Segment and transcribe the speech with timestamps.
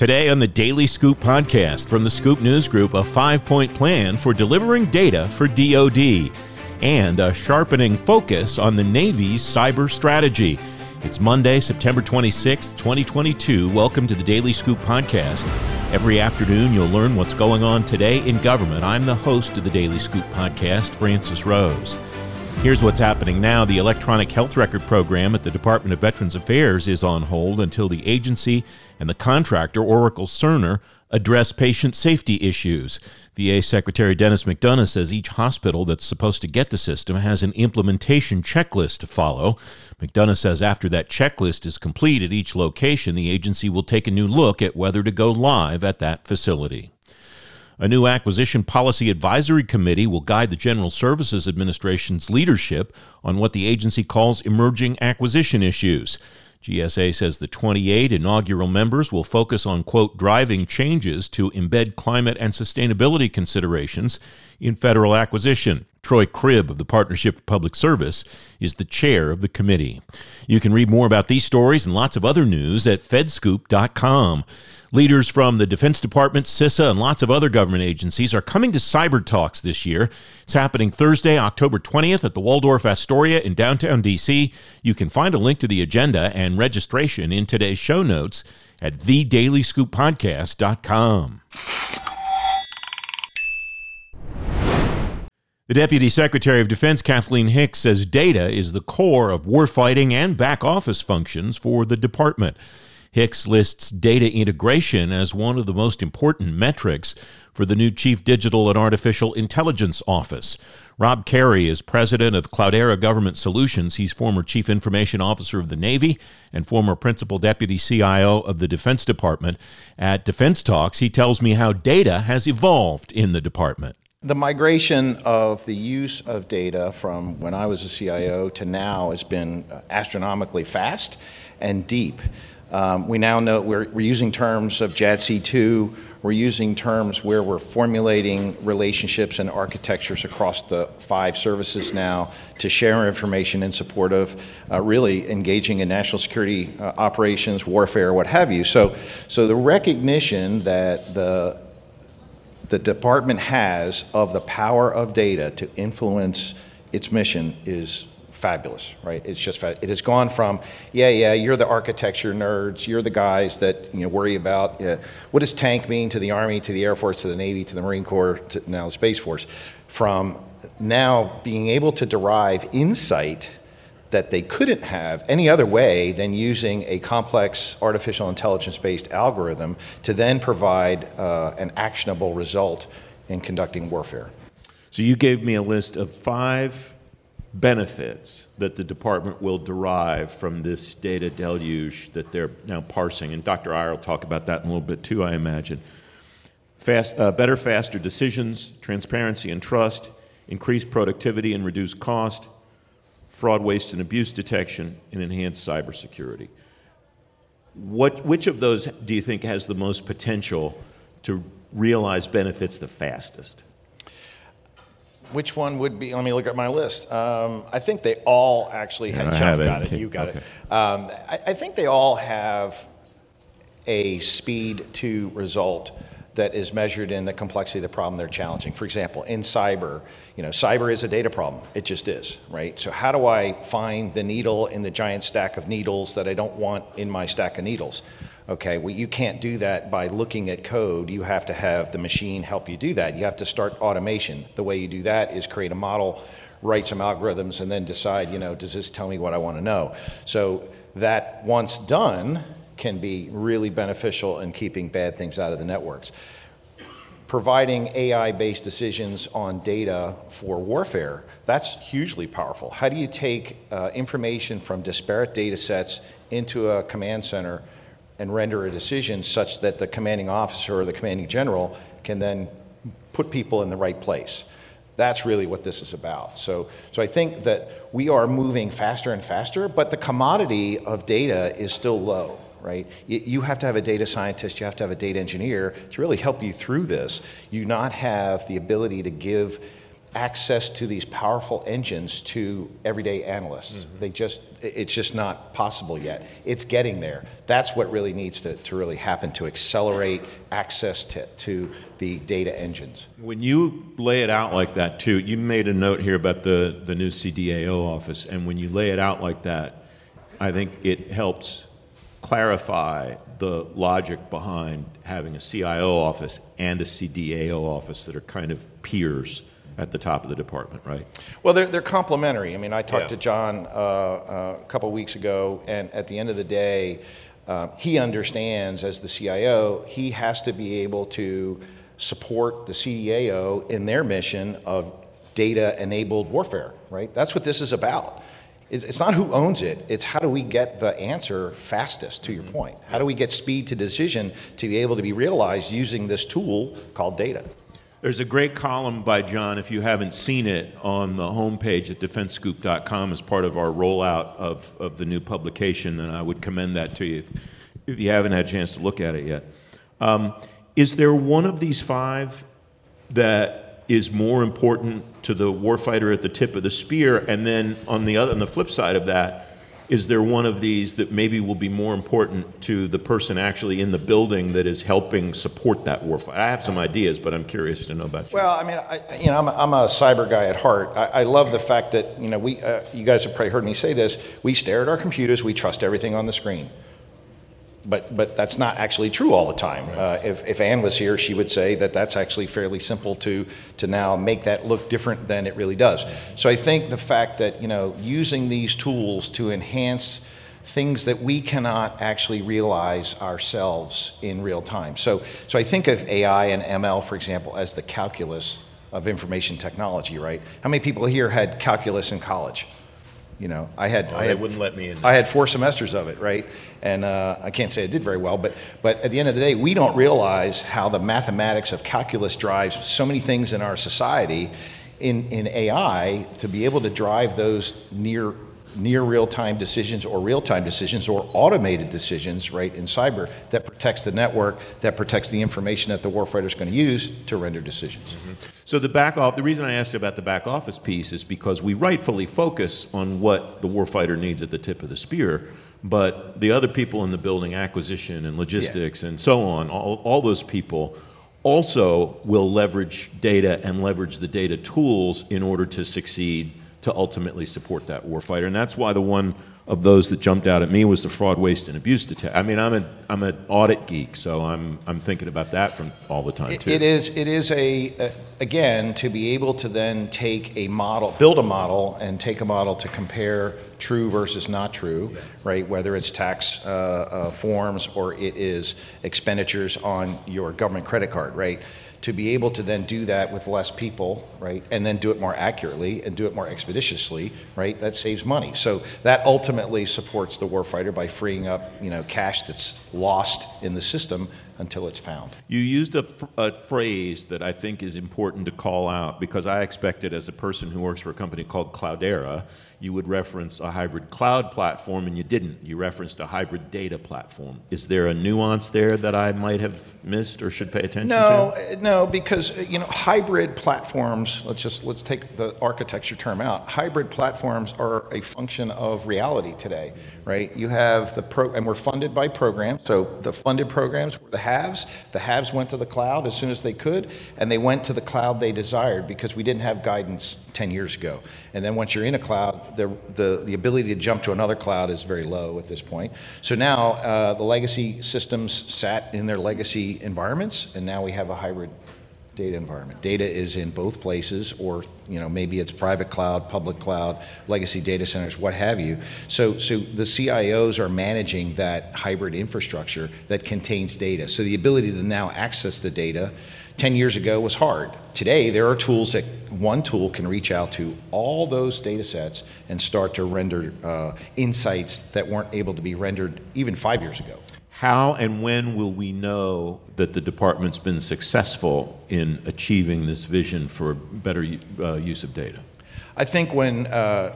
[0.00, 4.16] Today on the Daily Scoop podcast from the Scoop News Group, a five point plan
[4.16, 6.32] for delivering data for DoD
[6.80, 10.58] and a sharpening focus on the Navy's cyber strategy.
[11.02, 13.68] It's Monday, September 26th, 2022.
[13.68, 15.46] Welcome to the Daily Scoop podcast.
[15.92, 18.82] Every afternoon, you'll learn what's going on today in government.
[18.82, 21.98] I'm the host of the Daily Scoop podcast, Francis Rose.
[22.58, 23.64] Here's what's happening now.
[23.64, 27.88] The electronic health record program at the Department of Veterans Affairs is on hold until
[27.88, 28.64] the agency
[28.98, 33.00] and the contractor, Oracle Cerner, address patient safety issues.
[33.36, 37.52] VA Secretary Dennis McDonough says each hospital that's supposed to get the system has an
[37.52, 39.56] implementation checklist to follow.
[40.00, 44.10] McDonough says after that checklist is complete at each location, the agency will take a
[44.10, 46.90] new look at whether to go live at that facility.
[47.82, 52.94] A new acquisition policy advisory committee will guide the General Services Administration's leadership
[53.24, 56.18] on what the agency calls emerging acquisition issues.
[56.62, 62.36] GSA says the 28 inaugural members will focus on, quote, driving changes to embed climate
[62.38, 64.20] and sustainability considerations
[64.60, 65.86] in federal acquisition.
[66.02, 68.24] Troy Cribb of the Partnership for Public Service
[68.58, 70.02] is the chair of the committee.
[70.46, 74.44] You can read more about these stories and lots of other news at fedscoop.com.
[74.92, 78.80] Leaders from the Defense Department, CISA, and lots of other government agencies are coming to
[78.80, 80.10] Cyber Talks this year.
[80.42, 84.52] It's happening Thursday, October 20th at the Waldorf Astoria in downtown D.C.
[84.82, 88.42] You can find a link to the agenda and registration in today's show notes
[88.82, 91.40] at thedailyScoopPodcast.com.
[95.68, 100.36] The Deputy Secretary of Defense, Kathleen Hicks, says data is the core of warfighting and
[100.36, 102.56] back office functions for the department.
[103.12, 107.16] Hicks lists data integration as one of the most important metrics
[107.52, 110.56] for the new Chief Digital and Artificial Intelligence Office.
[110.96, 113.96] Rob Carey is president of Cloudera Government Solutions.
[113.96, 116.20] He's former Chief Information Officer of the Navy
[116.52, 119.58] and former Principal Deputy CIO of the Defense Department.
[119.98, 123.96] At Defense Talks, he tells me how data has evolved in the department.
[124.22, 129.10] The migration of the use of data from when I was a CIO to now
[129.10, 131.16] has been uh, astronomically fast
[131.60, 132.20] and deep.
[132.72, 137.58] Um, we now know we're, we're using terms of JADC2, we're using terms where we're
[137.58, 144.40] formulating relationships and architectures across the five services now to share information in support of
[144.70, 148.64] uh, really engaging in national security uh, operations, warfare, what have you.
[148.64, 148.94] So,
[149.28, 151.70] so the recognition that the
[152.70, 156.54] the department has of the power of data to influence
[156.92, 158.06] its mission is
[158.40, 159.24] fabulous, right?
[159.24, 160.60] It's just it has gone from
[160.92, 164.80] yeah, yeah, you're the architecture nerds, you're the guys that you know worry about
[165.30, 167.74] what does tank mean to the Army, to the Air Force, to the Navy, to
[167.74, 169.46] the Marine Corps, to now the Space Force,
[169.86, 170.42] from
[170.78, 173.50] now being able to derive insight
[174.10, 179.76] that they couldn't have any other way than using a complex artificial intelligence based algorithm
[180.02, 182.86] to then provide uh, an actionable result
[183.28, 184.30] in conducting warfare.
[184.90, 186.96] So you gave me a list of five
[187.52, 193.32] benefits that the department will derive from this data deluge that they're now parsing.
[193.32, 193.74] And Dr.
[193.74, 195.80] Iyer will talk about that in a little bit too, I imagine.
[196.78, 200.10] Fast, uh, better, faster decisions, transparency and trust,
[200.48, 202.48] increased productivity and reduced cost,
[203.28, 206.48] fraud, waste, and abuse detection, and enhanced cybersecurity.
[207.74, 210.78] What, which of those do you think has the most potential
[211.22, 213.62] to realize benefits the fastest?
[215.32, 216.14] Which one would be?
[216.14, 217.10] Let me look at my list.
[217.12, 219.32] Um, I think they all actually have.
[219.32, 219.92] Yeah, got it.
[219.92, 220.38] You got okay.
[220.38, 220.72] it.
[220.72, 222.86] Um, I, I, think they all have
[223.86, 225.92] a speed to result
[226.34, 228.72] that is measured in the complexity of the problem they're challenging.
[228.72, 230.00] For example, in cyber,
[230.36, 231.62] you know, cyber is a data problem.
[231.74, 232.78] It just is, right?
[232.78, 236.34] So how do I find the needle in the giant stack of needles that I
[236.34, 238.02] don't want in my stack of needles?
[238.50, 241.08] Okay, well, you can't do that by looking at code.
[241.08, 243.14] You have to have the machine help you do that.
[243.14, 244.44] You have to start automation.
[244.56, 246.20] The way you do that is create a model,
[246.60, 249.56] write some algorithms, and then decide, you know, does this tell me what I want
[249.58, 249.94] to know?
[250.24, 252.42] So that once done
[252.76, 256.10] can be really beneficial in keeping bad things out of the networks.
[257.28, 262.70] Providing AI based decisions on data for warfare, that's hugely powerful.
[262.70, 266.00] How do you take uh, information from disparate data sets
[266.32, 267.62] into a command center?
[268.20, 271.74] And render a decision such that the commanding officer or the commanding general
[272.04, 272.48] can then
[273.14, 274.44] put people in the right place.
[274.96, 276.36] That's really what this is about.
[276.36, 281.06] So, so I think that we are moving faster and faster, but the commodity of
[281.06, 282.86] data is still low, right?
[283.06, 286.00] You have to have a data scientist, you have to have a data engineer to
[286.02, 287.22] really help you through this.
[287.50, 289.64] You not have the ability to give
[290.14, 293.84] access to these powerful engines to everyday analysts.
[293.84, 293.98] Mm-hmm.
[294.00, 296.26] They just, it's just not possible yet.
[296.44, 297.24] It's getting there.
[297.46, 302.58] That's what really needs to, to really happen to accelerate access to, to the data
[302.58, 303.06] engines.
[303.18, 306.80] When you lay it out like that, too, you made a note here about the,
[306.84, 309.84] the new CDAO office, and when you lay it out like that,
[310.40, 311.66] I think it helps
[312.20, 318.50] clarify the logic behind having a CIO office and a CDAO office that are kind
[318.50, 319.42] of peers
[319.80, 321.06] at the top of the department, right?
[321.42, 322.54] Well, they're, they're complementary.
[322.54, 323.08] I mean, I talked yeah.
[323.08, 327.00] to John uh, uh, a couple weeks ago, and at the end of the day,
[327.48, 331.60] uh, he understands as the CIO, he has to be able to
[331.96, 337.12] support the CDAO in their mission of data enabled warfare, right?
[337.14, 338.22] That's what this is about.
[338.68, 342.44] It's not who owns it, it's how do we get the answer fastest, to your
[342.44, 342.52] mm-hmm.
[342.52, 342.78] point.
[342.86, 346.24] How do we get speed to decision to be able to be realized using this
[346.24, 347.44] tool called data?
[348.02, 352.00] There's a great column by John, if you haven't seen it, on the homepage at
[352.00, 356.76] defensescoop.com as part of our rollout of, of the new publication, and I would commend
[356.76, 357.30] that to you if,
[357.86, 359.44] if you haven't had a chance to look at it yet.
[360.00, 360.32] Um,
[360.76, 362.42] is there one of these five
[363.10, 367.18] that is more important to the warfighter at the tip of the spear?
[367.18, 369.49] And then on the other, on the flip side of that,
[369.90, 373.80] is there one of these that maybe will be more important to the person actually
[373.80, 376.36] in the building that is helping support that warfighter?
[376.36, 378.36] I have some ideas, but I'm curious to know about you.
[378.36, 380.96] Well, I mean, I, you know, I'm a, I'm a cyber guy at heart.
[380.96, 383.64] I, I, love the fact that you know we, uh, you guys have probably heard
[383.64, 384.16] me say this.
[384.44, 385.42] We stare at our computers.
[385.42, 386.70] We trust everything on the screen
[387.84, 389.86] but but that's not actually true all the time.
[389.96, 393.46] Uh, if, if Anne was here, she would say that that's actually fairly simple to
[393.78, 396.04] to now make that look different than it really does.
[396.34, 400.20] So I think the fact that you know using these tools to enhance
[400.62, 404.96] things that we cannot actually realize ourselves in real time.
[404.96, 408.62] So so I think of AI and ML, for example, as the calculus
[408.92, 410.18] of information technology.
[410.18, 410.42] Right?
[410.62, 412.66] How many people here had calculus in college?
[413.40, 414.98] You know, I had, I had wouldn't let me in.
[415.02, 416.44] I had four semesters of it, right?
[416.82, 419.34] And uh, I can't say I did very well, but but at the end of
[419.34, 423.62] the day, we don't realize how the mathematics of calculus drives so many things in
[423.62, 424.50] our society.
[425.00, 428.34] In in AI, to be able to drive those near
[428.76, 433.64] near real time decisions or real time decisions or automated decisions, right, in cyber that
[433.64, 437.38] protects the network, that protects the information that the warfighter is going to use to
[437.38, 438.14] render decisions.
[438.70, 441.60] So the back off, the reason I asked about the back office piece is because
[441.60, 445.48] we rightfully focus on what the warfighter needs at the tip of the spear,
[445.82, 449.08] but the other people in the building, acquisition and logistics yeah.
[449.08, 450.96] and so on, all, all those people
[451.42, 457.46] also will leverage data and leverage the data tools in order to succeed to ultimately
[457.46, 458.46] support that warfighter.
[458.46, 459.34] And that's why the one
[459.70, 462.34] of those that jumped out at me was the fraud, waste, and abuse detect.
[462.34, 465.92] I mean, I'm a I'm an audit geek, so I'm I'm thinking about that from
[466.08, 466.70] all the time too.
[466.70, 468.10] It is it is a, a
[468.40, 472.44] again to be able to then take a model, build a model, and take a
[472.44, 475.68] model to compare true versus not true, right?
[475.68, 478.74] Whether it's tax uh, uh, forms or it is
[479.04, 481.60] expenditures on your government credit card, right?
[482.02, 485.20] To be able to then do that with less people, right, and then do it
[485.20, 488.54] more accurately and do it more expeditiously, right, that saves money.
[488.54, 493.74] So that ultimately supports the warfighter by freeing up, you know, cash that's lost in
[493.74, 495.32] the system until it's found.
[495.48, 496.02] You used a,
[496.52, 500.70] phrase that I think is important to call out because I expected as a person
[500.70, 502.44] who works for a company called Cloudera
[502.80, 505.58] you would reference a hybrid cloud platform, and you didn't.
[505.62, 507.60] You referenced a hybrid data platform.
[507.70, 511.52] Is there a nuance there that I might have missed or should pay attention no,
[511.54, 511.76] to?
[511.76, 514.42] No, no, because uh, you know hybrid platforms.
[514.46, 516.68] Let's just let's take the architecture term out.
[516.68, 519.92] Hybrid platforms are a function of reality today,
[520.24, 520.54] right?
[520.56, 522.80] You have the pro, and we're funded by programs.
[522.86, 524.86] So the funded programs were the haves.
[525.12, 527.92] The haves went to the cloud as soon as they could, and they went to
[527.92, 531.20] the cloud they desired because we didn't have guidance 10 years ago.
[531.54, 534.54] And then once you're in a cloud, the, the, the ability to jump to another
[534.54, 536.12] cloud is very low at this point.
[536.42, 541.30] So now uh, the legacy systems sat in their legacy environments, and now we have
[541.30, 541.70] a hybrid
[542.36, 543.00] data environment.
[543.02, 547.80] Data is in both places, or you know maybe it's private cloud, public cloud, legacy
[547.80, 548.98] data centers, what have you.
[549.28, 554.28] So, so the CIOs are managing that hybrid infrastructure that contains data.
[554.28, 556.32] So the ability to now access the data
[556.80, 557.90] 10 years ago was hard.
[558.14, 562.42] Today, there are tools that one tool can reach out to all those data sets
[562.70, 567.20] and start to render uh, insights that weren't able to be rendered even five years
[567.20, 567.38] ago.
[567.80, 573.68] How and when will we know that the department's been successful in achieving this vision
[573.68, 574.46] for better
[574.78, 575.60] uh, use of data?
[576.14, 577.34] I think when, uh,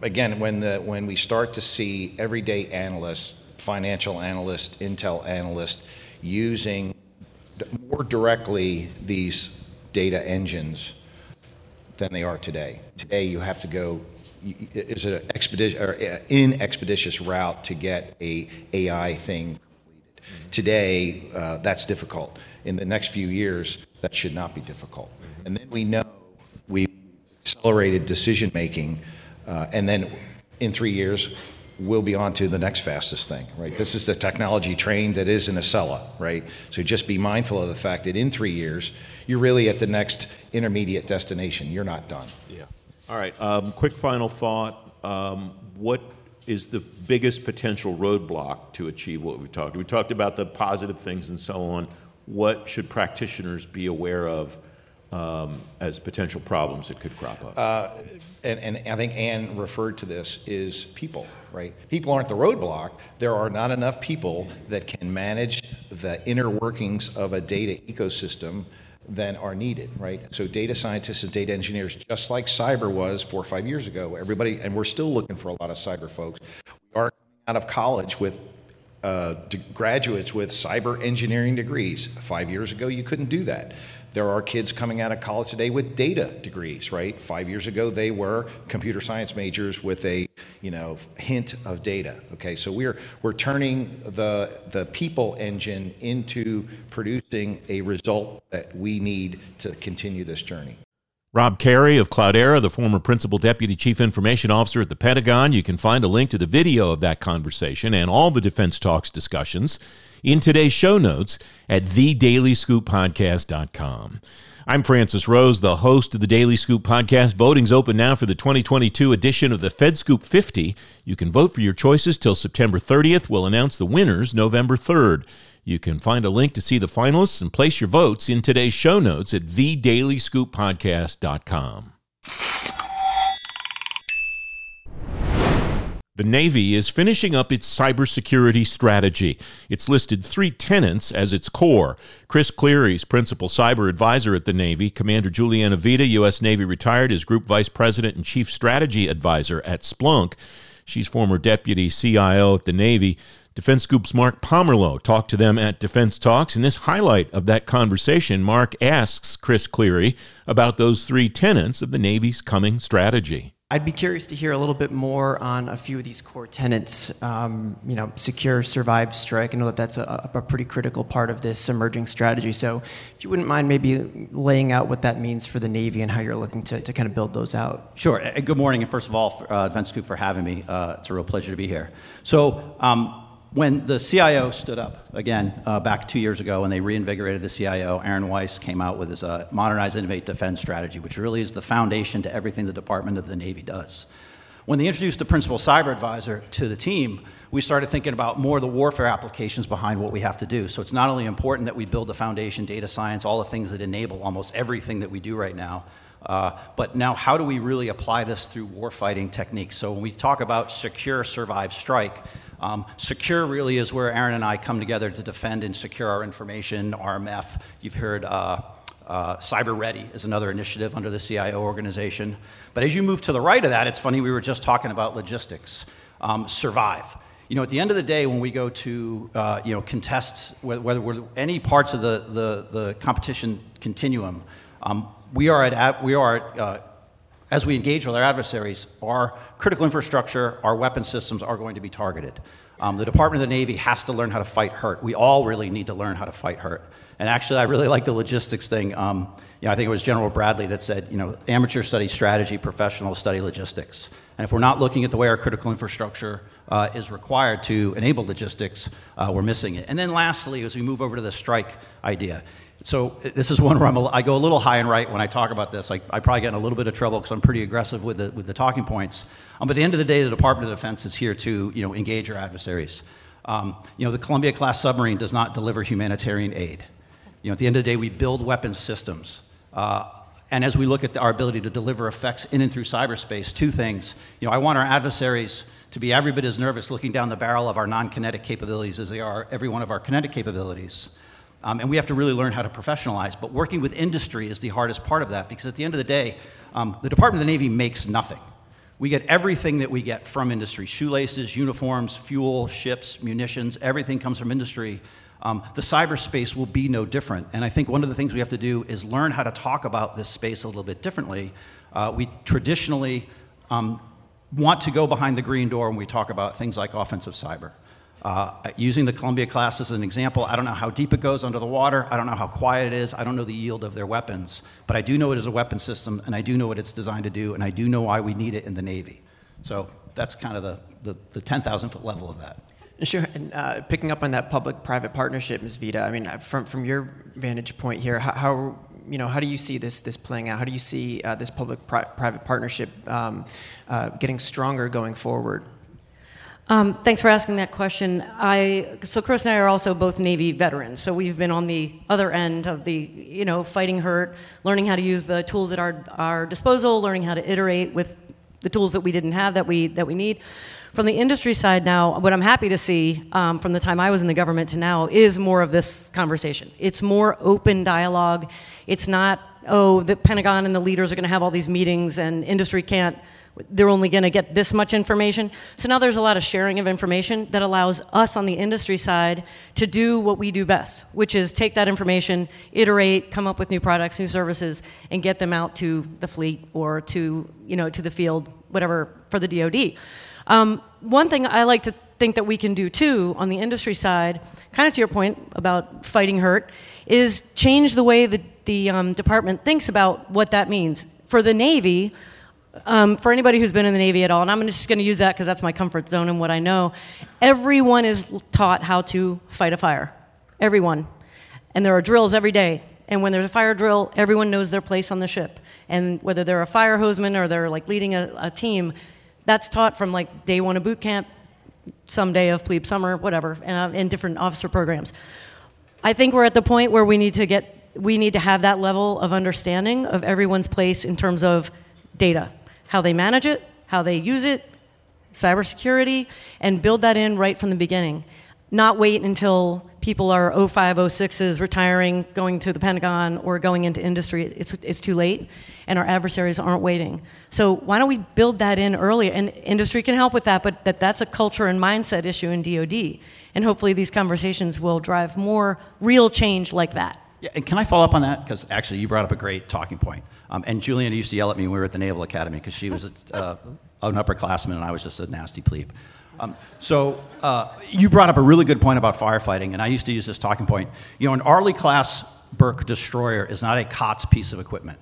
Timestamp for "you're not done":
41.68-42.26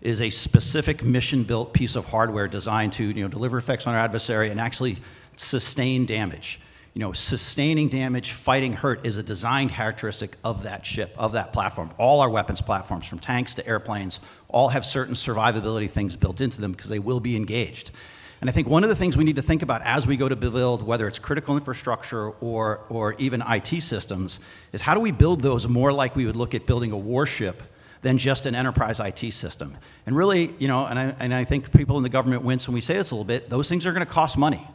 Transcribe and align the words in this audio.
It 0.00 0.10
is 0.10 0.22
a 0.22 0.30
specific 0.30 1.02
mission-built 1.02 1.74
piece 1.74 1.94
of 1.94 2.08
hardware 2.08 2.48
designed 2.48 2.94
to 2.94 3.04
you 3.04 3.22
know, 3.22 3.28
deliver 3.28 3.58
effects 3.58 3.86
on 3.86 3.94
our 3.94 4.00
adversary 4.00 4.48
and 4.50 4.58
actually 4.58 4.96
sustain 5.36 6.06
damage 6.06 6.60
you 6.98 7.04
know, 7.04 7.12
sustaining 7.12 7.88
damage, 7.88 8.32
fighting 8.32 8.72
hurt 8.72 9.06
is 9.06 9.18
a 9.18 9.22
design 9.22 9.68
characteristic 9.68 10.36
of 10.42 10.64
that 10.64 10.84
ship, 10.84 11.14
of 11.16 11.30
that 11.30 11.52
platform. 11.52 11.92
All 11.96 12.20
our 12.20 12.28
weapons 12.28 12.60
platforms, 12.60 13.06
from 13.06 13.20
tanks 13.20 13.54
to 13.54 13.64
airplanes, 13.68 14.18
all 14.48 14.70
have 14.70 14.84
certain 14.84 15.14
survivability 15.14 15.88
things 15.88 16.16
built 16.16 16.40
into 16.40 16.60
them 16.60 16.72
because 16.72 16.90
they 16.90 16.98
will 16.98 17.20
be 17.20 17.36
engaged. 17.36 17.92
And 18.40 18.50
I 18.50 18.52
think 18.52 18.66
one 18.66 18.82
of 18.82 18.90
the 18.90 18.96
things 18.96 19.16
we 19.16 19.22
need 19.22 19.36
to 19.36 19.42
think 19.42 19.62
about 19.62 19.82
as 19.82 20.08
we 20.08 20.16
go 20.16 20.28
to 20.28 20.34
build, 20.34 20.82
whether 20.82 21.06
it's 21.06 21.20
critical 21.20 21.56
infrastructure 21.56 22.30
or, 22.30 22.80
or 22.88 23.12
even 23.12 23.44
IT 23.48 23.80
systems, 23.80 24.40
is 24.72 24.82
how 24.82 24.94
do 24.94 25.00
we 25.00 25.12
build 25.12 25.40
those 25.40 25.68
more 25.68 25.92
like 25.92 26.16
we 26.16 26.26
would 26.26 26.34
look 26.34 26.52
at 26.52 26.66
building 26.66 26.90
a 26.90 26.98
warship 26.98 27.62
than 28.02 28.18
just 28.18 28.44
an 28.44 28.56
enterprise 28.56 28.98
IT 28.98 29.32
system? 29.34 29.76
And 30.04 30.16
really, 30.16 30.52
you 30.58 30.66
know, 30.66 30.84
and 30.84 30.98
I, 30.98 31.14
and 31.20 31.32
I 31.32 31.44
think 31.44 31.72
people 31.72 31.96
in 31.96 32.02
the 32.02 32.08
government 32.08 32.42
wince 32.42 32.66
when 32.66 32.74
we 32.74 32.80
say 32.80 32.94
this 32.94 33.12
a 33.12 33.14
little 33.14 33.24
bit, 33.24 33.48
those 33.48 33.68
things 33.68 33.86
are 33.86 33.92
going 33.92 34.04
to 34.04 34.12
cost 34.12 34.36
money 34.36 34.66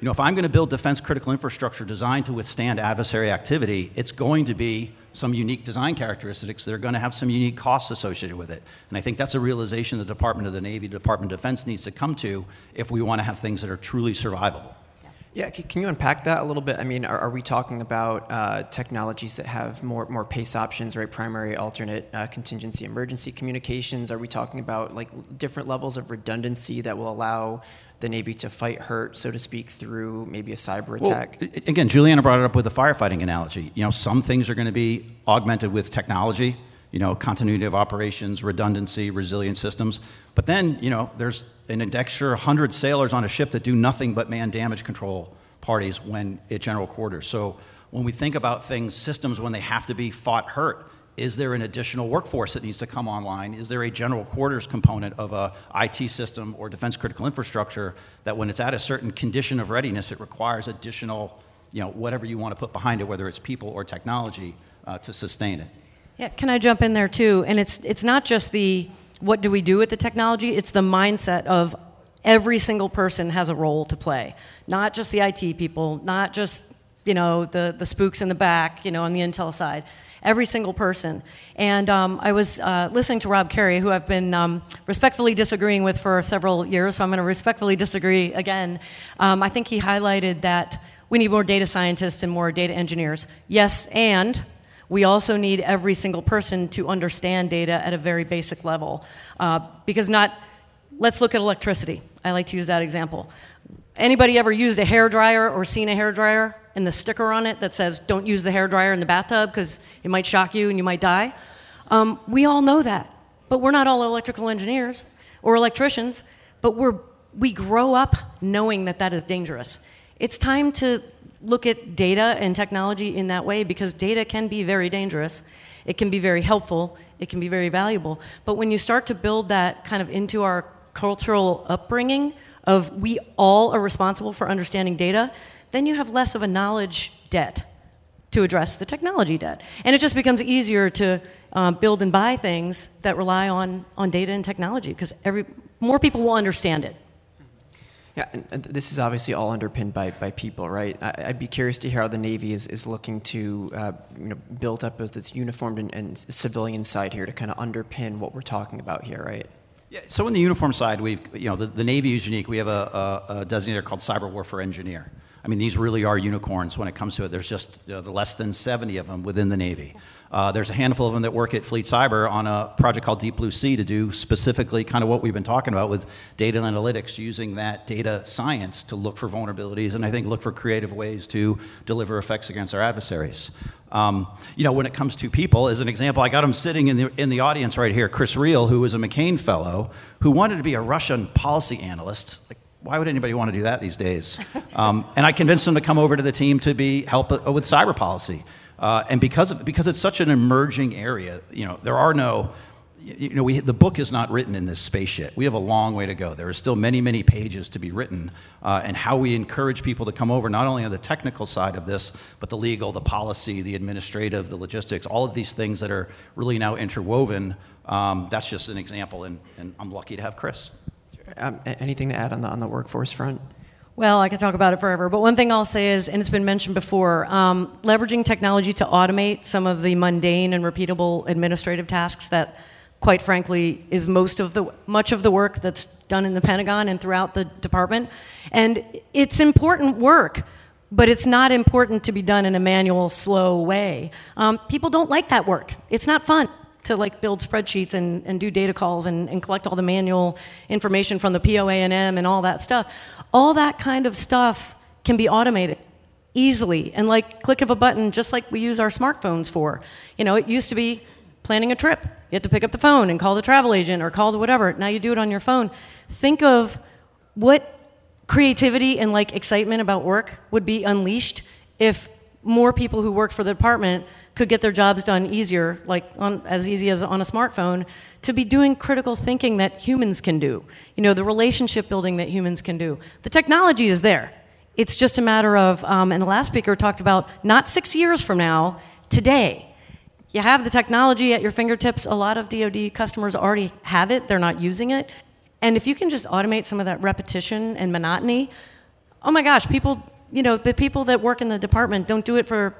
you 0.00 0.04
know, 0.04 0.12
if 0.12 0.20
I'm 0.20 0.34
going 0.34 0.44
to 0.44 0.48
build 0.48 0.70
defense 0.70 1.00
critical 1.00 1.32
infrastructure 1.32 1.84
designed 1.84 2.26
to 2.26 2.32
withstand 2.32 2.78
adversary 2.78 3.32
activity, 3.32 3.90
it's 3.96 4.12
going 4.12 4.44
to 4.44 4.54
be 4.54 4.92
some 5.12 5.34
unique 5.34 5.64
design 5.64 5.96
characteristics 5.96 6.64
that 6.64 6.72
are 6.72 6.78
going 6.78 6.94
to 6.94 7.00
have 7.00 7.14
some 7.14 7.30
unique 7.30 7.56
costs 7.56 7.90
associated 7.90 8.36
with 8.36 8.50
it. 8.50 8.62
And 8.90 8.98
I 8.98 9.00
think 9.00 9.18
that's 9.18 9.34
a 9.34 9.40
realization 9.40 9.98
the 9.98 10.04
Department 10.04 10.46
of 10.46 10.52
the 10.52 10.60
Navy, 10.60 10.86
the 10.86 10.98
Department 10.98 11.32
of 11.32 11.40
Defense 11.40 11.66
needs 11.66 11.82
to 11.84 11.90
come 11.90 12.14
to 12.16 12.46
if 12.74 12.92
we 12.92 13.02
want 13.02 13.18
to 13.18 13.24
have 13.24 13.40
things 13.40 13.60
that 13.62 13.70
are 13.70 13.76
truly 13.76 14.12
survivable. 14.12 14.72
Yeah, 15.34 15.50
can 15.50 15.82
you 15.82 15.88
unpack 15.88 16.24
that 16.24 16.40
a 16.40 16.44
little 16.44 16.62
bit? 16.62 16.78
I 16.78 16.84
mean, 16.84 17.04
are, 17.04 17.18
are 17.18 17.30
we 17.30 17.42
talking 17.42 17.80
about 17.80 18.32
uh, 18.32 18.62
technologies 18.64 19.36
that 19.36 19.46
have 19.46 19.84
more 19.84 20.06
more 20.06 20.24
pace 20.24 20.56
options, 20.56 20.96
right? 20.96 21.08
Primary, 21.08 21.54
alternate, 21.54 22.08
uh, 22.12 22.26
contingency, 22.26 22.84
emergency 22.84 23.30
communications. 23.30 24.10
Are 24.10 24.18
we 24.18 24.26
talking 24.26 24.58
about 24.58 24.94
like 24.94 25.38
different 25.38 25.68
levels 25.68 25.96
of 25.96 26.10
redundancy 26.10 26.80
that 26.80 26.96
will 26.96 27.10
allow 27.10 27.62
the 28.00 28.08
Navy 28.08 28.34
to 28.34 28.50
fight 28.50 28.80
hurt, 28.80 29.16
so 29.16 29.30
to 29.30 29.38
speak, 29.38 29.70
through 29.70 30.26
maybe 30.26 30.52
a 30.52 30.56
cyber 30.56 31.00
attack? 31.00 31.38
Well, 31.40 31.50
again, 31.66 31.88
Juliana 31.88 32.22
brought 32.22 32.38
it 32.38 32.44
up 32.44 32.54
with 32.54 32.64
the 32.64 32.70
firefighting 32.70 33.22
analogy. 33.22 33.72
You 33.74 33.84
know, 33.84 33.90
some 33.90 34.22
things 34.22 34.48
are 34.48 34.54
going 34.54 34.66
to 34.66 34.72
be 34.72 35.06
augmented 35.26 35.72
with 35.72 35.90
technology, 35.90 36.56
you 36.90 36.98
know, 36.98 37.14
continuity 37.14 37.64
of 37.64 37.74
operations, 37.74 38.44
redundancy, 38.44 39.10
resilient 39.10 39.58
systems. 39.58 40.00
But 40.34 40.46
then, 40.46 40.78
you 40.80 40.90
know, 40.90 41.10
there's 41.18 41.44
an 41.68 41.94
extra 41.94 42.30
100 42.30 42.72
sailors 42.72 43.12
on 43.12 43.24
a 43.24 43.28
ship 43.28 43.50
that 43.50 43.62
do 43.62 43.74
nothing 43.74 44.14
but 44.14 44.30
man 44.30 44.50
damage 44.50 44.84
control 44.84 45.34
parties 45.60 46.02
when 46.02 46.38
at 46.50 46.60
general 46.60 46.86
quarters. 46.86 47.26
So 47.26 47.58
when 47.90 48.04
we 48.04 48.12
think 48.12 48.34
about 48.34 48.64
things, 48.64 48.94
systems, 48.94 49.40
when 49.40 49.52
they 49.52 49.60
have 49.60 49.86
to 49.86 49.94
be 49.94 50.10
fought 50.10 50.46
hurt, 50.46 50.90
is 51.18 51.36
there 51.36 51.54
an 51.54 51.62
additional 51.62 52.08
workforce 52.08 52.54
that 52.54 52.62
needs 52.62 52.78
to 52.78 52.86
come 52.86 53.08
online? 53.08 53.54
Is 53.54 53.68
there 53.68 53.82
a 53.82 53.90
general 53.90 54.24
quarters 54.24 54.66
component 54.66 55.18
of 55.18 55.32
a 55.32 55.52
IT 55.74 56.10
system 56.10 56.54
or 56.58 56.68
defense 56.68 56.96
critical 56.96 57.26
infrastructure 57.26 57.94
that 58.24 58.36
when 58.36 58.48
it's 58.48 58.60
at 58.60 58.74
a 58.74 58.78
certain 58.78 59.10
condition 59.10 59.60
of 59.60 59.70
readiness, 59.70 60.12
it 60.12 60.20
requires 60.20 60.68
additional, 60.68 61.40
you 61.72 61.80
know, 61.80 61.90
whatever 61.90 62.24
you 62.24 62.38
want 62.38 62.54
to 62.54 62.58
put 62.58 62.72
behind 62.72 63.00
it, 63.00 63.04
whether 63.04 63.28
it's 63.28 63.38
people 63.38 63.68
or 63.68 63.84
technology, 63.84 64.54
uh, 64.86 64.98
to 64.98 65.12
sustain 65.12 65.60
it? 65.60 65.68
Yeah, 66.16 66.28
can 66.28 66.48
I 66.48 66.58
jump 66.58 66.82
in 66.82 66.94
there 66.94 67.08
too? 67.08 67.44
And 67.46 67.60
it's 67.60 67.84
it's 67.84 68.02
not 68.02 68.24
just 68.24 68.52
the 68.52 68.88
what 69.20 69.40
do 69.40 69.50
we 69.50 69.62
do 69.62 69.78
with 69.78 69.90
the 69.90 69.96
technology? 69.96 70.56
It's 70.56 70.70
the 70.70 70.80
mindset 70.80 71.44
of 71.46 71.76
every 72.24 72.58
single 72.58 72.88
person 72.88 73.30
has 73.30 73.48
a 73.48 73.54
role 73.54 73.84
to 73.86 73.96
play, 73.96 74.34
not 74.66 74.94
just 74.94 75.10
the 75.10 75.20
IT 75.20 75.58
people, 75.58 76.00
not 76.04 76.32
just 76.32 76.64
you 77.04 77.14
know 77.14 77.44
the 77.44 77.74
the 77.76 77.86
spooks 77.86 78.20
in 78.20 78.28
the 78.28 78.34
back, 78.34 78.84
you 78.84 78.90
know, 78.90 79.04
on 79.04 79.12
the 79.12 79.20
intel 79.20 79.52
side 79.52 79.84
every 80.22 80.46
single 80.46 80.72
person. 80.72 81.22
And 81.56 81.88
um, 81.90 82.18
I 82.22 82.32
was 82.32 82.60
uh, 82.60 82.88
listening 82.92 83.20
to 83.20 83.28
Rob 83.28 83.50
Carey, 83.50 83.78
who 83.78 83.90
I've 83.90 84.06
been 84.06 84.34
um, 84.34 84.62
respectfully 84.86 85.34
disagreeing 85.34 85.82
with 85.82 86.00
for 86.00 86.22
several 86.22 86.66
years, 86.66 86.96
so 86.96 87.04
I'm 87.04 87.10
going 87.10 87.18
to 87.18 87.22
respectfully 87.22 87.76
disagree 87.76 88.32
again. 88.32 88.80
Um, 89.18 89.42
I 89.42 89.48
think 89.48 89.68
he 89.68 89.80
highlighted 89.80 90.42
that 90.42 90.82
we 91.10 91.18
need 91.18 91.30
more 91.30 91.44
data 91.44 91.66
scientists 91.66 92.22
and 92.22 92.30
more 92.30 92.52
data 92.52 92.74
engineers. 92.74 93.26
Yes, 93.48 93.86
and 93.86 94.44
we 94.88 95.04
also 95.04 95.36
need 95.36 95.60
every 95.60 95.94
single 95.94 96.22
person 96.22 96.68
to 96.68 96.88
understand 96.88 97.50
data 97.50 97.72
at 97.72 97.92
a 97.92 97.98
very 97.98 98.24
basic 98.24 98.64
level. 98.64 99.04
Uh, 99.38 99.60
because 99.86 100.08
not, 100.08 100.38
let's 100.98 101.20
look 101.20 101.34
at 101.34 101.40
electricity. 101.40 102.02
I 102.24 102.32
like 102.32 102.46
to 102.46 102.56
use 102.56 102.66
that 102.66 102.82
example. 102.82 103.30
Anybody 103.96 104.38
ever 104.38 104.52
used 104.52 104.78
a 104.78 104.84
hair 104.84 105.08
dryer 105.08 105.48
or 105.48 105.64
seen 105.64 105.88
a 105.88 105.94
hair 105.94 106.12
dryer 106.12 106.56
and 106.78 106.86
the 106.86 106.92
sticker 106.92 107.32
on 107.32 107.44
it 107.44 107.58
that 107.58 107.74
says 107.74 107.98
don't 107.98 108.24
use 108.24 108.44
the 108.44 108.52
hair 108.52 108.68
dryer 108.68 108.92
in 108.92 109.00
the 109.00 109.06
bathtub 109.06 109.50
because 109.50 109.80
it 110.04 110.10
might 110.12 110.24
shock 110.24 110.54
you 110.54 110.68
and 110.68 110.78
you 110.78 110.84
might 110.84 111.00
die? 111.00 111.34
Um, 111.90 112.20
we 112.28 112.44
all 112.44 112.62
know 112.62 112.82
that, 112.82 113.12
but 113.48 113.58
we're 113.58 113.72
not 113.72 113.88
all 113.88 114.04
electrical 114.04 114.48
engineers 114.48 115.04
or 115.42 115.56
electricians, 115.56 116.22
but 116.60 116.76
we're, 116.76 116.94
we 117.36 117.52
grow 117.52 117.94
up 117.94 118.14
knowing 118.40 118.84
that 118.84 119.00
that 119.00 119.12
is 119.12 119.24
dangerous. 119.24 119.84
It's 120.20 120.38
time 120.38 120.70
to 120.74 121.02
look 121.42 121.66
at 121.66 121.96
data 121.96 122.36
and 122.38 122.54
technology 122.54 123.16
in 123.16 123.26
that 123.26 123.44
way 123.44 123.64
because 123.64 123.92
data 123.92 124.24
can 124.24 124.46
be 124.46 124.62
very 124.62 124.88
dangerous. 124.88 125.42
It 125.84 125.98
can 125.98 126.10
be 126.10 126.20
very 126.20 126.42
helpful. 126.42 126.96
It 127.18 127.28
can 127.28 127.40
be 127.40 127.48
very 127.48 127.70
valuable. 127.70 128.20
But 128.44 128.54
when 128.54 128.70
you 128.70 128.78
start 128.78 129.06
to 129.06 129.16
build 129.16 129.48
that 129.48 129.84
kind 129.84 130.00
of 130.00 130.08
into 130.10 130.44
our 130.44 130.64
cultural 130.94 131.66
upbringing 131.68 132.34
of 132.62 133.00
we 133.00 133.18
all 133.36 133.74
are 133.74 133.80
responsible 133.80 134.32
for 134.32 134.48
understanding 134.48 134.94
data, 134.94 135.32
then 135.70 135.86
you 135.86 135.94
have 135.94 136.10
less 136.10 136.34
of 136.34 136.42
a 136.42 136.46
knowledge 136.46 137.12
debt 137.30 137.64
to 138.30 138.42
address 138.42 138.76
the 138.76 138.86
technology 138.86 139.38
debt. 139.38 139.62
And 139.84 139.94
it 139.94 140.00
just 140.00 140.14
becomes 140.14 140.42
easier 140.42 140.90
to 140.90 141.20
uh, 141.52 141.70
build 141.72 142.02
and 142.02 142.12
buy 142.12 142.36
things 142.36 142.88
that 143.02 143.16
rely 143.16 143.48
on, 143.48 143.84
on 143.96 144.10
data 144.10 144.32
and 144.32 144.44
technology 144.44 144.92
because 144.92 145.14
every, 145.24 145.46
more 145.80 145.98
people 145.98 146.22
will 146.22 146.34
understand 146.34 146.84
it. 146.84 146.96
Yeah, 148.16 148.26
and, 148.50 148.64
this 148.64 148.90
is 148.90 148.98
obviously 148.98 149.32
all 149.32 149.50
underpinned 149.50 149.94
by, 149.94 150.10
by 150.10 150.32
people, 150.32 150.68
right? 150.68 151.00
I, 151.00 151.28
would 151.28 151.38
be 151.38 151.46
curious 151.46 151.78
to 151.78 151.90
hear 151.90 152.00
how 152.00 152.08
the 152.08 152.18
Navy 152.18 152.52
is, 152.52 152.66
is 152.66 152.84
looking 152.84 153.20
to 153.20 153.70
uh, 153.72 153.92
you 154.18 154.30
know, 154.30 154.34
build 154.34 154.82
up 154.82 154.98
this 154.98 155.36
uniformed 155.36 155.78
and, 155.78 155.94
and 155.94 156.18
civilian 156.18 156.82
side 156.82 157.14
here 157.14 157.26
to 157.26 157.32
kind 157.32 157.48
of 157.48 157.56
underpin 157.58 158.18
what 158.18 158.34
we're 158.34 158.40
talking 158.40 158.80
about 158.80 159.04
here, 159.04 159.22
right? 159.24 159.46
Yeah, 159.90 160.00
so 160.08 160.26
in 160.26 160.34
the 160.34 160.40
uniform 160.40 160.72
side, 160.72 161.00
we've, 161.00 161.20
you 161.32 161.48
know, 161.48 161.54
the, 161.54 161.66
the 161.66 161.84
Navy 161.84 162.16
is 162.16 162.26
unique. 162.26 162.48
We 162.48 162.58
have 162.58 162.66
a, 162.66 163.22
a, 163.28 163.38
a 163.40 163.46
designator 163.46 163.84
called 163.84 164.00
Cyber 164.00 164.30
Warfare 164.30 164.60
Engineer. 164.60 165.12
I 165.48 165.50
mean, 165.50 165.58
these 165.58 165.78
really 165.78 166.04
are 166.04 166.18
unicorns 166.18 166.76
when 166.76 166.88
it 166.88 166.94
comes 166.94 167.16
to 167.16 167.24
it. 167.24 167.28
There's 167.28 167.48
just 167.48 167.80
you 167.86 167.94
know, 167.94 168.00
less 168.00 168.34
than 168.34 168.52
70 168.52 168.98
of 168.98 169.06
them 169.06 169.22
within 169.22 169.48
the 169.48 169.56
Navy. 169.56 169.94
Uh, 170.30 170.52
there's 170.52 170.68
a 170.68 170.74
handful 170.74 171.06
of 171.06 171.14
them 171.14 171.22
that 171.22 171.32
work 171.32 171.54
at 171.54 171.64
Fleet 171.64 171.86
Cyber 171.86 172.30
on 172.30 172.46
a 172.46 172.70
project 172.76 173.06
called 173.06 173.20
Deep 173.20 173.36
Blue 173.36 173.50
Sea 173.50 173.76
to 173.76 173.82
do 173.82 174.12
specifically 174.12 174.84
kind 174.84 175.02
of 175.02 175.08
what 175.08 175.22
we've 175.22 175.32
been 175.32 175.44
talking 175.44 175.72
about 175.72 175.88
with 175.88 176.04
data 176.36 176.60
analytics, 176.60 177.16
using 177.16 177.54
that 177.54 177.86
data 177.86 178.20
science 178.26 178.84
to 178.84 178.96
look 178.96 179.16
for 179.16 179.26
vulnerabilities 179.26 179.94
and 179.94 180.04
I 180.04 180.10
think 180.10 180.26
look 180.26 180.42
for 180.42 180.52
creative 180.52 180.92
ways 180.92 181.26
to 181.28 181.58
deliver 181.86 182.18
effects 182.18 182.50
against 182.50 182.74
our 182.74 182.82
adversaries. 182.82 183.50
Um, 183.90 184.26
you 184.54 184.64
know, 184.64 184.72
when 184.72 184.84
it 184.84 184.92
comes 184.92 185.16
to 185.16 185.30
people, 185.30 185.68
as 185.68 185.80
an 185.80 185.88
example, 185.88 186.22
I 186.22 186.28
got 186.28 186.44
him 186.44 186.52
sitting 186.52 186.88
in 186.88 186.98
the, 186.98 187.12
in 187.16 187.30
the 187.30 187.40
audience 187.40 187.78
right 187.78 187.94
here, 187.94 188.10
Chris 188.10 188.36
Reel, 188.36 188.66
who 188.66 188.80
was 188.80 188.92
a 188.92 188.98
McCain 188.98 189.40
Fellow, 189.40 189.92
who 190.20 190.30
wanted 190.30 190.58
to 190.58 190.62
be 190.62 190.74
a 190.74 190.80
Russian 190.82 191.26
policy 191.28 191.78
analyst. 191.78 192.50
Like, 192.50 192.58
why 192.80 192.98
would 192.98 193.08
anybody 193.08 193.34
want 193.34 193.50
to 193.50 193.56
do 193.56 193.62
that 193.64 193.80
these 193.80 193.96
days? 193.96 194.38
Um, 194.74 195.06
and 195.16 195.26
I 195.26 195.32
convinced 195.32 195.66
him 195.66 195.74
to 195.74 195.80
come 195.80 195.98
over 195.98 196.14
to 196.16 196.22
the 196.22 196.30
team 196.30 196.60
to 196.60 196.72
be 196.72 197.02
help 197.02 197.30
with 197.48 197.64
cyber 197.64 197.96
policy. 197.96 198.44
Uh, 198.78 199.02
and 199.08 199.20
because, 199.20 199.50
of, 199.50 199.64
because 199.64 199.88
it's 199.88 199.98
such 199.98 200.20
an 200.20 200.30
emerging 200.30 200.94
area, 200.94 201.40
you 201.50 201.64
know, 201.64 201.80
there 201.82 201.96
are 201.96 202.14
no, 202.14 202.52
you 203.02 203.30
know, 203.30 203.42
we, 203.42 203.58
the 203.58 203.72
book 203.72 203.98
is 203.98 204.12
not 204.12 204.30
written 204.30 204.54
in 204.54 204.66
this 204.66 204.78
space 204.78 205.18
yet. 205.18 205.36
We 205.36 205.46
have 205.46 205.54
a 205.54 205.58
long 205.58 205.94
way 205.94 206.06
to 206.06 206.14
go. 206.14 206.34
There 206.34 206.48
are 206.48 206.52
still 206.52 206.76
many, 206.76 207.00
many 207.00 207.24
pages 207.24 207.70
to 207.70 207.80
be 207.80 207.90
written, 207.90 208.30
uh, 208.62 208.82
and 208.84 208.96
how 208.96 209.16
we 209.16 209.34
encourage 209.34 209.82
people 209.82 210.06
to 210.06 210.12
come 210.12 210.30
over, 210.30 210.48
not 210.48 210.68
only 210.68 210.84
on 210.84 210.92
the 210.92 210.98
technical 210.98 211.46
side 211.46 211.74
of 211.74 211.86
this, 211.86 212.12
but 212.38 212.50
the 212.50 212.56
legal, 212.56 212.92
the 212.92 213.00
policy, 213.00 213.62
the 213.62 213.74
administrative, 213.74 214.48
the 214.48 214.56
logistics, 214.56 215.06
all 215.06 215.24
of 215.24 215.34
these 215.34 215.52
things 215.52 215.80
that 215.80 215.90
are 215.90 216.08
really 216.36 216.58
now 216.58 216.76
interwoven. 216.76 217.56
Um, 217.86 218.28
that's 218.30 218.48
just 218.48 218.68
an 218.68 218.78
example, 218.78 219.24
and, 219.24 219.40
and 219.56 219.74
I'm 219.80 219.90
lucky 219.90 220.14
to 220.16 220.22
have 220.22 220.36
Chris. 220.36 220.70
Um, 221.36 221.60
anything 221.64 222.08
to 222.10 222.14
add 222.14 222.32
on 222.32 222.40
the, 222.40 222.48
on 222.48 222.60
the 222.60 222.66
workforce 222.66 223.12
front? 223.12 223.40
Well, 223.96 224.20
I 224.20 224.28
could 224.28 224.38
talk 224.38 224.54
about 224.54 224.74
it 224.74 224.78
forever, 224.80 225.08
but 225.08 225.20
one 225.20 225.34
thing 225.34 225.50
I'll 225.50 225.64
say 225.64 225.90
is, 225.90 226.08
and 226.08 226.20
it's 226.20 226.30
been 226.30 226.44
mentioned 226.44 226.76
before, 226.76 227.26
um, 227.26 227.76
leveraging 227.82 228.24
technology 228.24 228.72
to 228.74 228.84
automate 228.84 229.44
some 229.44 229.66
of 229.66 229.82
the 229.82 229.96
mundane 229.96 230.52
and 230.52 230.64
repeatable 230.64 231.28
administrative 231.28 231.88
tasks 231.88 232.28
that, 232.28 232.56
quite 233.00 233.20
frankly, 233.20 233.84
is 233.90 234.06
most 234.06 234.38
of 234.38 234.54
the 234.54 234.72
much 234.86 235.10
of 235.10 235.24
the 235.24 235.32
work 235.32 235.60
that's 235.60 235.86
done 236.06 236.24
in 236.24 236.34
the 236.34 236.40
Pentagon 236.40 236.88
and 236.88 237.00
throughout 237.00 237.34
the 237.34 237.44
department. 237.44 238.08
And 238.52 238.84
it's 239.12 239.40
important 239.40 239.96
work, 239.96 240.42
but 240.92 241.08
it's 241.08 241.26
not 241.26 241.50
important 241.50 242.04
to 242.04 242.12
be 242.12 242.22
done 242.22 242.46
in 242.46 242.54
a 242.54 242.60
manual, 242.60 243.10
slow 243.10 243.60
way. 243.62 244.12
Um, 244.36 244.60
people 244.68 244.90
don't 244.90 245.10
like 245.10 245.30
that 245.30 245.44
work. 245.44 245.74
It's 245.90 246.06
not 246.06 246.22
fun 246.22 246.48
to 246.88 246.96
like 246.96 247.20
build 247.20 247.40
spreadsheets 247.40 247.94
and, 247.94 248.26
and 248.26 248.40
do 248.40 248.50
data 248.50 248.74
calls 248.74 249.06
and, 249.06 249.30
and 249.30 249.42
collect 249.42 249.66
all 249.66 249.76
the 249.76 249.82
manual 249.82 250.36
information 250.68 251.18
from 251.18 251.32
the 251.32 251.40
POA&M 251.40 251.92
and 251.92 252.26
all 252.26 252.42
that 252.42 252.60
stuff. 252.60 252.92
All 253.32 253.54
that 253.54 253.78
kind 253.78 254.06
of 254.06 254.16
stuff 254.16 254.74
can 255.04 255.16
be 255.16 255.28
automated 255.28 255.78
easily 256.34 256.92
and 256.92 257.08
like 257.08 257.42
click 257.42 257.62
of 257.62 257.70
a 257.70 257.74
button 257.74 258.10
just 258.10 258.32
like 258.32 258.50
we 258.50 258.60
use 258.60 258.80
our 258.80 258.90
smartphones 258.90 259.50
for. 259.50 259.80
You 260.16 260.24
know, 260.24 260.34
it 260.34 260.48
used 260.48 260.68
to 260.70 260.74
be 260.74 261.02
planning 261.42 261.72
a 261.72 261.76
trip. 261.76 262.02
You 262.02 262.36
had 262.36 262.42
to 262.42 262.48
pick 262.48 262.64
up 262.64 262.72
the 262.72 262.78
phone 262.78 263.10
and 263.10 263.18
call 263.18 263.34
the 263.34 263.42
travel 263.42 263.72
agent 263.72 264.02
or 264.02 264.10
call 264.10 264.32
the 264.32 264.38
whatever. 264.38 264.72
Now 264.72 264.88
you 264.88 264.98
do 264.98 265.12
it 265.12 265.18
on 265.18 265.30
your 265.30 265.40
phone. 265.40 265.70
Think 266.08 266.42
of 266.42 266.78
what 267.34 267.78
creativity 268.26 268.98
and 268.98 269.12
like 269.12 269.34
excitement 269.34 269.80
about 269.80 270.04
work 270.04 270.32
would 270.50 270.66
be 270.66 270.84
unleashed 270.84 271.42
if 271.78 272.08
more 272.42 272.72
people 272.72 273.02
who 273.02 273.10
work 273.10 273.30
for 273.30 273.44
the 273.44 273.52
department 273.52 274.06
could 274.38 274.48
get 274.48 274.62
their 274.62 274.72
jobs 274.72 275.02
done 275.02 275.26
easier, 275.26 275.82
like 275.84 276.10
on, 276.16 276.40
as 276.46 276.68
easy 276.68 276.88
as 276.88 277.02
on 277.02 277.20
a 277.20 277.24
smartphone, 277.24 277.84
to 278.22 278.32
be 278.32 278.44
doing 278.44 278.74
critical 278.74 279.16
thinking 279.16 279.58
that 279.58 279.80
humans 279.82 280.20
can 280.20 280.38
do. 280.38 280.64
You 280.96 281.02
know, 281.02 281.12
the 281.12 281.24
relationship 281.24 281.88
building 281.88 282.16
that 282.16 282.28
humans 282.28 282.62
can 282.62 282.78
do. 282.78 282.98
The 283.24 283.30
technology 283.30 283.88
is 283.88 284.00
there. 284.00 284.32
It's 284.76 284.96
just 284.96 285.18
a 285.18 285.22
matter 285.22 285.56
of, 285.56 285.84
um, 285.84 286.12
and 286.12 286.22
the 286.22 286.26
last 286.26 286.46
speaker 286.46 286.74
talked 286.76 287.00
about 287.00 287.28
not 287.44 287.68
six 287.68 287.94
years 287.94 288.22
from 288.22 288.38
now, 288.38 288.80
today. 289.10 289.74
You 290.30 290.40
have 290.40 290.62
the 290.62 290.70
technology 290.70 291.34
at 291.34 291.42
your 291.42 291.50
fingertips. 291.50 292.06
A 292.06 292.14
lot 292.14 292.38
of 292.38 292.48
DoD 292.48 292.94
customers 292.94 293.34
already 293.34 293.72
have 293.82 294.10
it, 294.10 294.28
they're 294.28 294.38
not 294.38 294.60
using 294.60 294.90
it. 294.92 295.10
And 295.60 295.76
if 295.76 295.86
you 295.86 295.96
can 295.96 296.08
just 296.08 296.26
automate 296.26 296.64
some 296.64 296.78
of 296.78 296.86
that 296.86 297.02
repetition 297.02 297.76
and 297.76 297.90
monotony, 297.90 298.50
oh 299.22 299.32
my 299.32 299.42
gosh, 299.42 299.66
people 299.66 300.02
you 300.30 300.42
know, 300.42 300.56
the 300.56 300.74
people 300.74 301.04
that 301.04 301.20
work 301.20 301.40
in 301.40 301.48
the 301.48 301.58
department 301.58 302.06
don't 302.06 302.24
do 302.24 302.36
it 302.36 302.46
for 302.46 302.74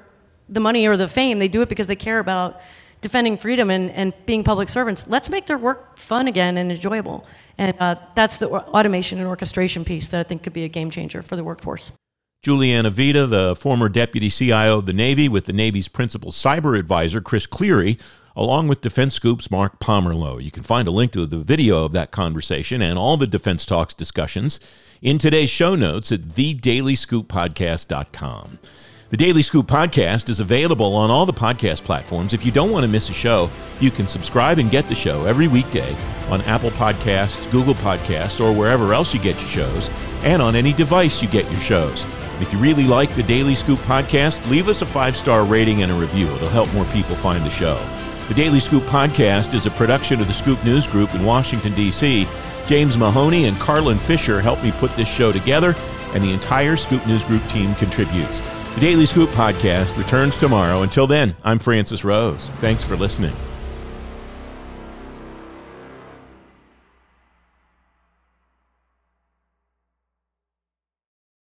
the 0.49 0.59
money 0.59 0.87
or 0.87 0.97
the 0.97 1.07
fame. 1.07 1.39
They 1.39 1.47
do 1.47 1.61
it 1.61 1.69
because 1.69 1.87
they 1.87 1.95
care 1.95 2.19
about 2.19 2.59
defending 3.01 3.37
freedom 3.37 3.69
and, 3.69 3.91
and 3.91 4.13
being 4.25 4.43
public 4.43 4.69
servants. 4.69 5.07
Let's 5.07 5.29
make 5.29 5.45
their 5.45 5.57
work 5.57 5.97
fun 5.97 6.27
again 6.27 6.57
and 6.57 6.71
enjoyable. 6.71 7.25
And 7.57 7.75
uh, 7.79 7.95
that's 8.15 8.37
the 8.37 8.49
automation 8.49 9.19
and 9.19 9.27
orchestration 9.27 9.85
piece 9.85 10.09
that 10.09 10.19
I 10.19 10.23
think 10.23 10.43
could 10.43 10.53
be 10.53 10.63
a 10.63 10.69
game 10.69 10.89
changer 10.89 11.21
for 11.21 11.35
the 11.35 11.43
workforce. 11.43 11.91
Juliana 12.41 12.89
Vida, 12.89 13.27
the 13.27 13.53
former 13.55 13.89
deputy 13.89 14.29
CIO 14.29 14.77
of 14.77 14.85
the 14.85 14.93
Navy, 14.93 15.27
with 15.27 15.43
the 15.45 15.51
Navy's 15.51 15.89
principal 15.89 16.31
cyber 16.31 16.79
advisor, 16.79 17.19
Chris 17.19 17.45
Cleary, 17.45 17.97
along 18.33 18.69
with 18.69 18.79
Defense 18.79 19.19
Scoop's 19.19 19.51
Mark 19.51 19.77
Pomerleau. 19.79 20.41
You 20.41 20.51
can 20.51 20.63
find 20.63 20.87
a 20.87 20.91
link 20.91 21.11
to 21.11 21.25
the 21.25 21.39
video 21.39 21.83
of 21.83 21.91
that 21.91 22.11
conversation 22.11 22.81
and 22.81 22.97
all 22.97 23.17
the 23.17 23.27
Defense 23.27 23.65
Talks 23.65 23.93
discussions 23.93 24.61
in 25.01 25.17
today's 25.17 25.49
show 25.49 25.75
notes 25.75 26.13
at 26.13 26.21
thedailyScoopPodcast.com. 26.21 28.59
The 29.09 29.17
Daily 29.17 29.41
Scoop 29.41 29.65
podcast 29.65 30.29
is 30.29 30.39
available 30.39 30.93
on 30.93 31.09
all 31.09 31.25
the 31.25 31.33
podcast 31.33 31.83
platforms. 31.83 32.31
If 32.35 32.45
you 32.45 32.51
don't 32.51 32.69
want 32.69 32.83
to 32.83 32.87
miss 32.87 33.09
a 33.09 33.13
show, 33.13 33.49
you 33.79 33.89
can 33.89 34.07
subscribe 34.07 34.59
and 34.59 34.69
get 34.69 34.87
the 34.87 34.93
show 34.93 35.25
every 35.25 35.47
weekday 35.47 35.95
on 36.29 36.43
Apple 36.43 36.69
Podcasts, 36.69 37.49
Google 37.51 37.73
Podcasts, 37.73 38.39
or 38.39 38.53
wherever 38.53 38.93
else 38.93 39.11
you 39.11 39.19
get 39.19 39.39
your 39.39 39.49
shows, 39.49 39.89
and 40.21 40.43
on 40.43 40.55
any 40.55 40.73
device 40.73 41.23
you 41.23 41.27
get 41.27 41.49
your 41.49 41.59
shows. 41.59 42.05
If 42.39 42.53
you 42.53 42.59
really 42.59 42.83
like 42.83 43.15
the 43.15 43.23
Daily 43.23 43.55
Scoop 43.55 43.79
podcast, 43.79 44.47
leave 44.47 44.67
us 44.67 44.83
a 44.83 44.85
five 44.85 45.17
star 45.17 45.43
rating 45.43 45.81
and 45.81 45.91
a 45.91 45.95
review. 45.95 46.27
It'll 46.27 46.47
help 46.49 46.71
more 46.75 46.85
people 46.85 47.15
find 47.15 47.43
the 47.43 47.49
show. 47.49 47.83
The 48.27 48.35
Daily 48.35 48.59
Scoop 48.59 48.83
podcast 48.83 49.55
is 49.55 49.65
a 49.65 49.71
production 49.71 50.21
of 50.21 50.27
the 50.27 50.33
Scoop 50.33 50.63
News 50.63 50.85
Group 50.85 51.15
in 51.15 51.25
Washington, 51.25 51.73
D.C. 51.73 52.27
James 52.67 52.95
Mahoney 52.95 53.45
and 53.45 53.57
Carlin 53.57 53.97
Fisher 53.97 54.39
helped 54.39 54.61
me 54.61 54.71
put 54.73 54.95
this 54.95 55.11
show 55.11 55.31
together, 55.31 55.73
and 56.13 56.23
the 56.23 56.31
entire 56.31 56.77
Scoop 56.77 57.05
News 57.07 57.23
Group 57.23 57.45
team 57.47 57.73
contributes. 57.73 58.43
The 58.75 58.81
Daily 58.81 59.05
Scoop 59.05 59.29
podcast 59.31 59.97
returns 59.97 60.39
tomorrow. 60.39 60.83
Until 60.83 61.05
then, 61.07 61.35
I'm 61.43 61.59
Francis 61.59 62.05
Rose. 62.05 62.47
Thanks 62.61 62.83
for 62.83 62.95
listening. 62.95 63.33